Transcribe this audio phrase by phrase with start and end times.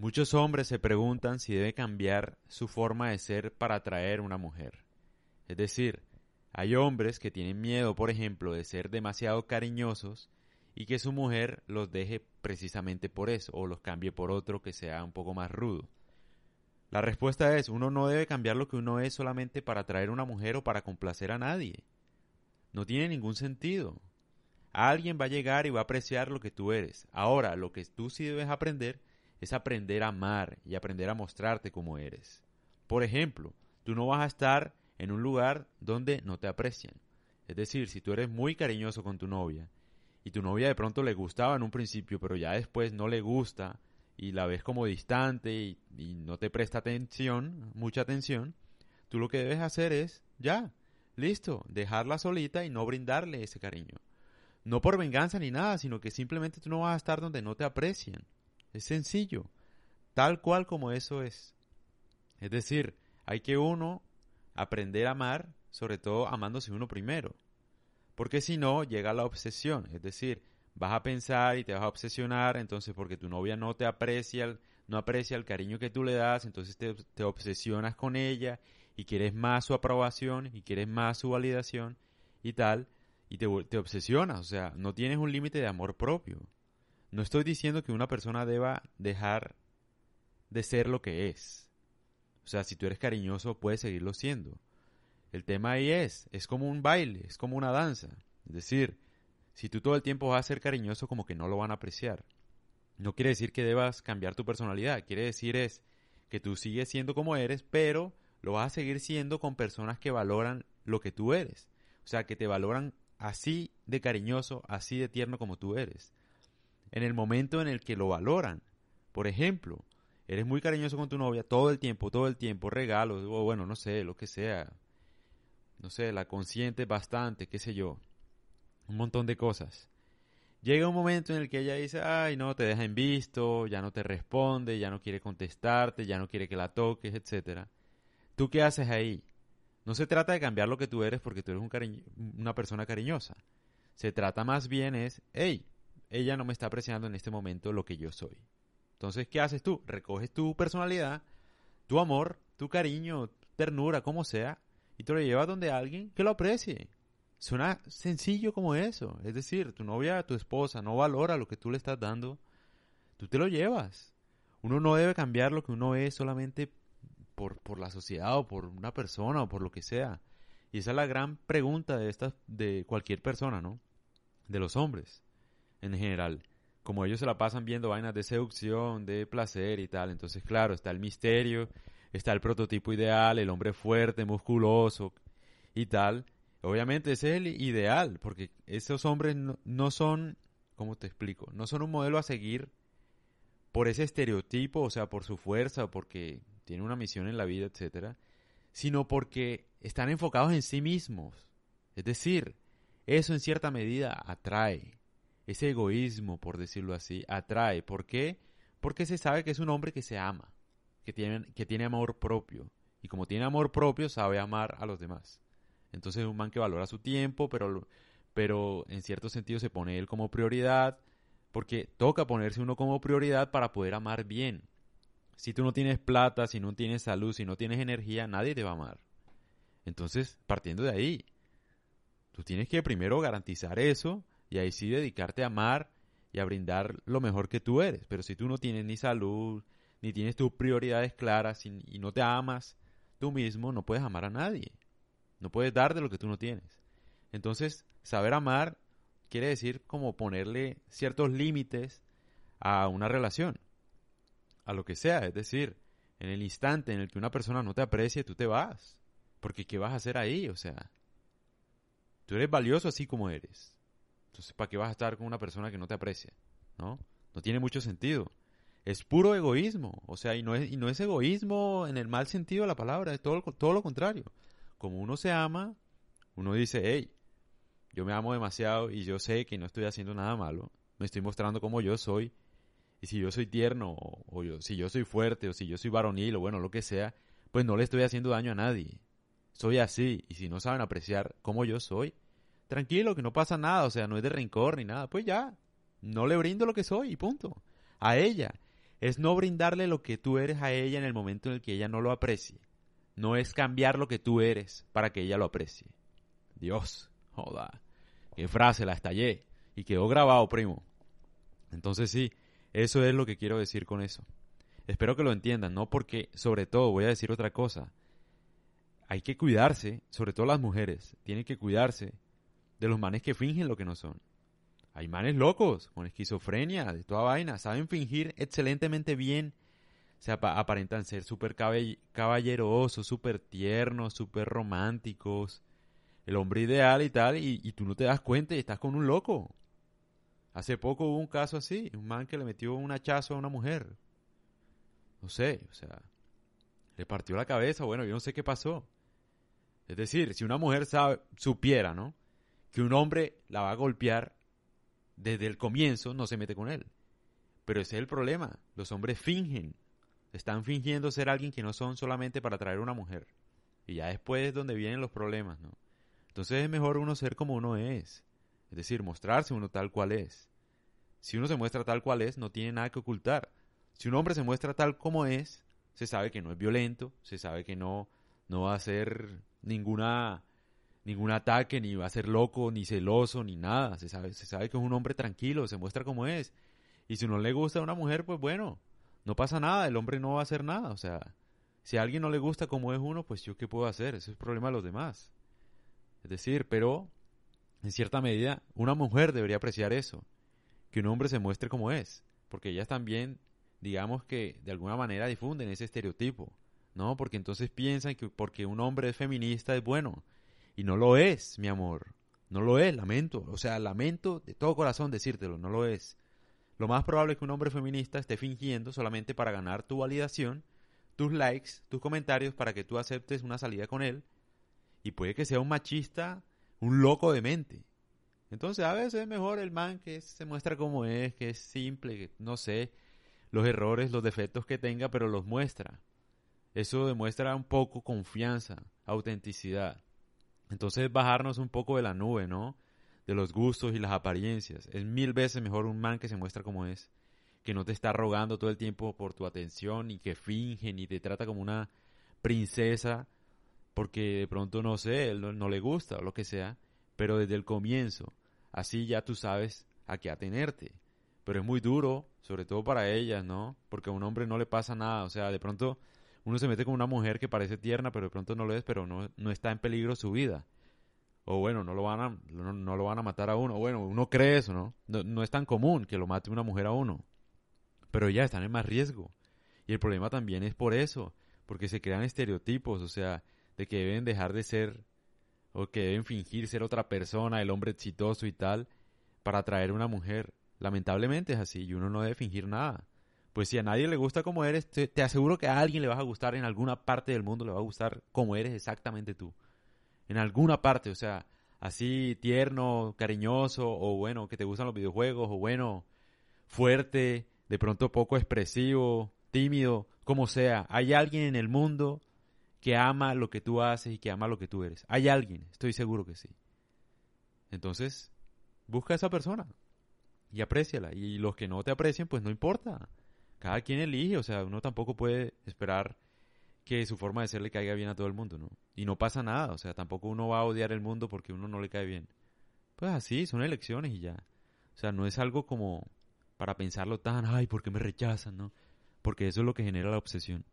[0.00, 4.82] Muchos hombres se preguntan si debe cambiar su forma de ser para atraer una mujer.
[5.46, 6.00] Es decir,
[6.54, 10.30] hay hombres que tienen miedo, por ejemplo, de ser demasiado cariñosos
[10.74, 14.72] y que su mujer los deje precisamente por eso o los cambie por otro que
[14.72, 15.86] sea un poco más rudo.
[16.90, 20.12] La respuesta es, uno no debe cambiar lo que uno es solamente para atraer a
[20.12, 21.84] una mujer o para complacer a nadie.
[22.72, 24.00] No tiene ningún sentido.
[24.72, 27.06] Alguien va a llegar y va a apreciar lo que tú eres.
[27.12, 28.98] Ahora, lo que tú sí debes aprender
[29.40, 32.42] es aprender a amar y aprender a mostrarte como eres.
[32.86, 36.94] Por ejemplo, tú no vas a estar en un lugar donde no te aprecian.
[37.48, 39.68] Es decir, si tú eres muy cariñoso con tu novia
[40.24, 43.20] y tu novia de pronto le gustaba en un principio, pero ya después no le
[43.20, 43.80] gusta
[44.16, 45.78] y la ves como distante y,
[46.26, 48.54] no te presta atención, mucha atención,
[49.08, 50.70] tú lo que debes hacer es, ya,
[51.16, 53.96] listo, dejarla solita y no brindarle ese cariño.
[54.62, 57.56] No por venganza ni nada, sino que simplemente tú no vas a estar donde no
[57.56, 58.22] te aprecian.
[58.72, 59.50] Es sencillo,
[60.14, 61.54] tal cual como eso es.
[62.40, 64.02] Es decir, hay que uno
[64.54, 67.36] aprender a amar, sobre todo amándose uno primero.
[68.14, 69.88] Porque si no, llega la obsesión.
[69.92, 70.42] Es decir,
[70.74, 74.58] vas a pensar y te vas a obsesionar, entonces porque tu novia no te aprecia,
[74.88, 78.60] no aprecia el cariño que tú le das, entonces te, obsesionas con ella
[78.96, 81.96] y quieres más su aprobación y quieres más su validación
[82.42, 82.88] y tal,
[83.28, 86.40] y te, te obsesionas, o sea, no tienes un límite de amor propio.
[87.10, 89.56] No estoy diciendo que una persona deba dejar
[90.48, 91.68] de ser lo que es.
[92.44, 94.58] O sea, si tú eres cariñoso, puedes seguirlo siendo.
[95.32, 98.08] El tema ahí es, es como un baile, es como una danza.
[98.46, 98.98] Es decir,
[99.54, 101.74] si tú todo el tiempo vas a ser cariñoso, como que no lo van a
[101.74, 102.24] apreciar.
[102.96, 105.82] No quiere decir que debas cambiar tu personalidad, quiere decir es
[106.28, 110.12] que tú sigues siendo como eres, pero lo vas a seguir siendo con personas que
[110.12, 111.68] valoran lo que tú eres.
[112.04, 116.12] O sea, que te valoran así de cariñoso, así de tierno como tú eres
[116.92, 118.62] en el momento en el que lo valoran.
[119.12, 119.84] Por ejemplo,
[120.28, 123.66] eres muy cariñoso con tu novia todo el tiempo, todo el tiempo, regalos, o bueno,
[123.66, 124.72] no sé, lo que sea.
[125.78, 127.98] No sé, la consiente bastante, qué sé yo.
[128.86, 129.88] Un montón de cosas.
[130.62, 133.80] Llega un momento en el que ella dice, ay, no, te deja en visto, ya
[133.80, 137.66] no te responde, ya no quiere contestarte, ya no quiere que la toques, etc.
[138.36, 139.24] ¿Tú qué haces ahí?
[139.86, 142.04] No se trata de cambiar lo que tú eres porque tú eres un
[142.38, 143.36] una persona cariñosa.
[143.94, 145.64] Se trata más bien es, hey,
[146.10, 148.36] ella no me está apreciando en este momento lo que yo soy.
[148.94, 149.80] Entonces, ¿qué haces tú?
[149.86, 151.22] Recoges tu personalidad,
[151.86, 154.58] tu amor, tu cariño, ternura, como sea,
[154.98, 156.90] y te lo llevas donde alguien que lo aprecie.
[157.38, 159.18] Suena sencillo como eso.
[159.24, 162.38] Es decir, tu novia, tu esposa no valora lo que tú le estás dando,
[163.16, 164.12] tú te lo llevas.
[164.60, 166.70] Uno no debe cambiar lo que uno es solamente
[167.34, 170.20] por, por la sociedad o por una persona o por lo que sea.
[170.72, 173.80] Y esa es la gran pregunta de, estas, de cualquier persona, ¿no?
[174.48, 175.22] De los hombres
[175.80, 176.42] en general.
[176.82, 180.10] Como ellos se la pasan viendo vainas de seducción, de placer y tal.
[180.10, 181.68] Entonces, claro, está el misterio,
[182.12, 185.12] está el prototipo ideal, el hombre fuerte, musculoso
[185.74, 186.24] y tal.
[186.62, 190.36] Obviamente ese es el ideal, porque esos hombres no, son,
[190.76, 191.50] ¿cómo te explico?
[191.54, 192.70] No son un modelo a seguir
[193.72, 197.66] por ese estereotipo, o sea, por su fuerza, porque tienen una misión en la vida,
[197.66, 198.18] etcétera,
[198.72, 201.46] sino porque están enfocados en sí mismos.
[201.96, 202.56] Es decir,
[203.06, 204.99] eso en cierta medida atrae
[205.50, 207.82] ese egoísmo, por decirlo así, atrae.
[207.82, 208.38] ¿Por qué?
[208.80, 210.52] Porque se sabe que es un hombre que se ama,
[211.04, 212.70] que tiene, que tiene amor propio.
[213.02, 215.40] Y como tiene amor propio, sabe amar a los demás.
[215.92, 217.88] Entonces es un man que valora su tiempo, pero,
[218.32, 220.98] pero en cierto sentido se pone él como prioridad,
[221.50, 224.62] porque toca ponerse uno como prioridad para poder amar bien.
[225.34, 228.62] Si tú no tienes plata, si no tienes salud, si no tienes energía, nadie te
[228.62, 229.00] va a amar.
[229.84, 231.24] Entonces, partiendo de ahí,
[232.30, 235.90] tú tienes que primero garantizar eso y ahí sí dedicarte a amar
[236.32, 238.04] y a brindar lo mejor que tú eres.
[238.08, 239.64] Pero si tú no tienes ni salud,
[240.02, 242.76] ni tienes tus prioridades claras y, no te amas
[243.18, 244.72] tú mismo, no puedes amar a nadie.
[245.38, 246.82] No puedes dar de lo que tú no tienes.
[247.32, 248.76] Entonces, saber amar
[249.28, 252.02] quiere decir como ponerle ciertos límites
[252.58, 253.58] a una relación,
[254.64, 255.20] a lo que sea.
[255.20, 255.76] Es decir,
[256.18, 258.98] en el instante en el que una persona no te aprecie, tú te vas.
[259.38, 260.48] Porque ¿qué vas a hacer ahí?
[260.48, 260.90] O sea,
[262.26, 263.79] tú eres valioso así como eres.
[264.30, 266.32] Entonces, ¿para qué vas a estar con una persona que no te aprecia?
[266.78, 266.98] ¿No?
[267.34, 268.30] No tiene mucho sentido.
[268.84, 270.02] Es puro egoísmo.
[270.06, 272.76] O sea, y no es, y no es egoísmo en el mal sentido de la
[272.76, 274.24] palabra, es todo, todo lo contrario.
[274.78, 275.74] Como uno se ama,
[276.36, 277.12] uno dice, hey,
[277.92, 280.70] yo me amo demasiado y yo sé que no estoy haciendo nada malo.
[280.98, 282.32] Me estoy mostrando como yo soy.
[283.00, 286.36] Y si yo soy tierno, o, si yo soy fuerte, o si yo soy varonil,
[286.36, 287.14] o bueno, lo que sea,
[287.50, 289.00] pues no le estoy haciendo daño a nadie.
[289.54, 290.24] Soy así.
[290.28, 292.14] Y si no saben apreciar cómo yo soy,
[292.70, 295.58] tranquilo, que no pasa nada, o sea, no es de rencor ni nada, pues ya,
[296.00, 297.60] no le brindo lo que soy y punto.
[297.98, 298.54] A ella.
[299.00, 301.72] es no brindarle lo que tú eres a ella en el momento en el que
[301.72, 302.60] ella no lo aprecie.
[303.16, 305.88] No es cambiar lo que tú eres para que ella lo aprecie.
[306.54, 307.80] Dios, joda.
[308.36, 309.44] Qué frase, la estallé.
[309.74, 310.82] Y quedó grabado, primo.
[311.72, 312.30] Entonces sí,
[312.72, 314.24] eso es lo que quiero decir con eso.
[314.86, 315.88] Espero que lo entiendan, ¿no?
[315.88, 317.90] Porque, sobre todo, voy a decir otra cosa.
[319.08, 322.12] Hay que cuidarse, sobre todo las mujeres, tienen que cuidarse
[322.80, 324.20] de los manes que fingen lo que no son.
[324.94, 329.52] Hay manes locos, con esquizofrenia, de toda vaina, saben fingir excelentemente bien.
[330.18, 335.62] Se aparentan ser súper caballerosos, súper tiernos, súper románticos.
[336.26, 338.94] El hombre ideal y tal, y, y tú no te das cuenta y estás con
[338.94, 339.54] un loco.
[340.52, 343.48] Hace poco hubo un caso así, un man que le metió un hachazo a una
[343.48, 343.96] mujer.
[345.22, 346.02] No sé, o sea,
[346.96, 348.86] le partió la cabeza, bueno, yo no sé qué pasó.
[349.86, 352.14] Es decir, si una mujer sabe, supiera, ¿no?
[352.72, 354.34] Que un hombre la va a golpear
[355.16, 356.86] desde el comienzo, no se mete con él.
[357.64, 358.58] Pero ese es el problema.
[358.74, 359.74] Los hombres fingen.
[360.32, 363.26] Están fingiendo ser alguien que no son solamente para atraer a una mujer.
[363.86, 365.72] Y ya después es donde vienen los problemas, ¿no?
[366.28, 368.24] Entonces es mejor uno ser como uno es.
[368.70, 370.48] Es decir, mostrarse uno tal cual es.
[371.20, 373.50] Si uno se muestra tal cual es, no tiene nada que ocultar.
[373.94, 375.64] Si un hombre se muestra tal como es,
[375.94, 378.08] se sabe que no es violento, se sabe que no,
[378.48, 380.42] no va a hacer ninguna
[381.04, 383.98] ningún ataque, ni va a ser loco, ni celoso, ni nada.
[383.98, 386.52] Se sabe, se sabe que es un hombre tranquilo, se muestra como es.
[387.08, 388.78] Y si no le gusta a una mujer, pues bueno,
[389.24, 390.90] no pasa nada, el hombre no va a hacer nada.
[390.90, 391.34] O sea,
[391.82, 394.32] si a alguien no le gusta como es uno, pues yo qué puedo hacer, ese
[394.32, 395.30] es problema de los demás.
[396.22, 397.08] Es decir, pero
[397.82, 400.24] en cierta medida, una mujer debería apreciar eso,
[400.90, 403.38] que un hombre se muestre como es, porque ellas también,
[403.80, 406.52] digamos que de alguna manera difunden ese estereotipo,
[406.94, 407.16] ¿no?
[407.16, 410.22] Porque entonces piensan que porque un hombre es feminista es bueno,
[410.76, 412.14] y no lo es, mi amor,
[412.48, 416.16] no lo es, lamento, o sea, lamento de todo corazón decírtelo, no lo es.
[416.78, 420.64] Lo más probable es que un hombre feminista esté fingiendo solamente para ganar tu validación,
[421.16, 424.24] tus likes, tus comentarios para que tú aceptes una salida con él,
[425.02, 426.42] y puede que sea un machista
[426.80, 427.84] un loco de mente.
[428.50, 432.16] Entonces a veces es mejor el man que se muestra como es, que es simple,
[432.16, 432.90] que no sé
[433.52, 436.00] los errores, los defectos que tenga, pero los muestra.
[436.74, 440.02] Eso demuestra un poco confianza, autenticidad.
[440.70, 442.76] Entonces bajarnos un poco de la nube, ¿no?
[443.26, 444.88] De los gustos y las apariencias.
[444.92, 447.10] Es mil veces mejor un man que se muestra como es,
[447.62, 451.06] que no te está rogando todo el tiempo por tu atención y que finge ni
[451.06, 451.90] te trata como una
[452.42, 453.28] princesa
[453.94, 456.78] porque de pronto no sé, él no, le gusta o lo que sea,
[457.16, 458.32] pero desde el comienzo,
[458.72, 460.92] así ya tú sabes a qué atenerte.
[461.44, 463.76] Pero es muy duro, sobre todo para ellas, ¿no?
[463.88, 465.98] Porque a un hombre no le pasa nada, o sea, de pronto
[466.50, 468.82] uno se mete con una mujer que parece tierna, pero de pronto no lo es,
[468.82, 470.66] pero no, no está en peligro su vida.
[471.44, 473.78] O bueno, no lo, van a, no, lo van a matar a uno.
[473.78, 474.94] Bueno, uno cree eso, ¿no?
[475.06, 475.22] ¿no?
[475.22, 477.24] No es tan común que lo mate una mujer a uno.
[478.10, 479.32] Pero ya están en más riesgo.
[479.86, 481.34] Y el problema también es por eso,
[481.66, 483.42] porque se crean estereotipos, o sea,
[483.76, 485.04] de que deben dejar de ser
[485.72, 488.88] o que deben fingir ser otra persona, el hombre exitoso y tal,
[489.42, 490.52] para atraer a una mujer.
[490.78, 493.06] Lamentablemente es así y uno no debe fingir nada.
[493.52, 496.18] Pues si a nadie le gusta como eres, te, aseguro que a alguien le vas
[496.18, 499.52] a gustar en alguna parte del mundo, le va a gustar como eres exactamente tú.
[500.28, 501.46] En alguna parte, o sea,
[501.80, 506.04] así tierno, cariñoso, o bueno, que te gustan los videojuegos, o bueno,
[506.66, 510.86] fuerte, de pronto poco expresivo, tímido, como sea.
[510.88, 512.20] Hay alguien en el mundo
[512.80, 515.04] que ama lo que tú haces y que ama lo que tú eres.
[515.08, 516.48] Hay alguien, estoy seguro que sí.
[517.70, 518.30] Entonces,
[518.86, 519.66] busca a esa persona
[520.52, 521.14] y apréciala.
[521.14, 523.08] Y los que no te aprecien, pues no importa.
[523.60, 526.16] Cada quien elige, o sea, uno tampoco puede esperar
[526.82, 528.70] que su forma de ser le caiga bien a todo el mundo, ¿no?
[528.96, 531.68] Y no pasa nada, o sea, tampoco uno va a odiar el mundo porque uno
[531.68, 532.26] no le cae bien.
[532.96, 534.42] Pues así, son elecciones y ya.
[534.94, 536.10] O sea, no es algo como
[536.56, 538.72] para pensarlo tan, ay, ¿por qué me rechazan, no?
[539.20, 540.64] Porque eso es lo que genera la obsesión.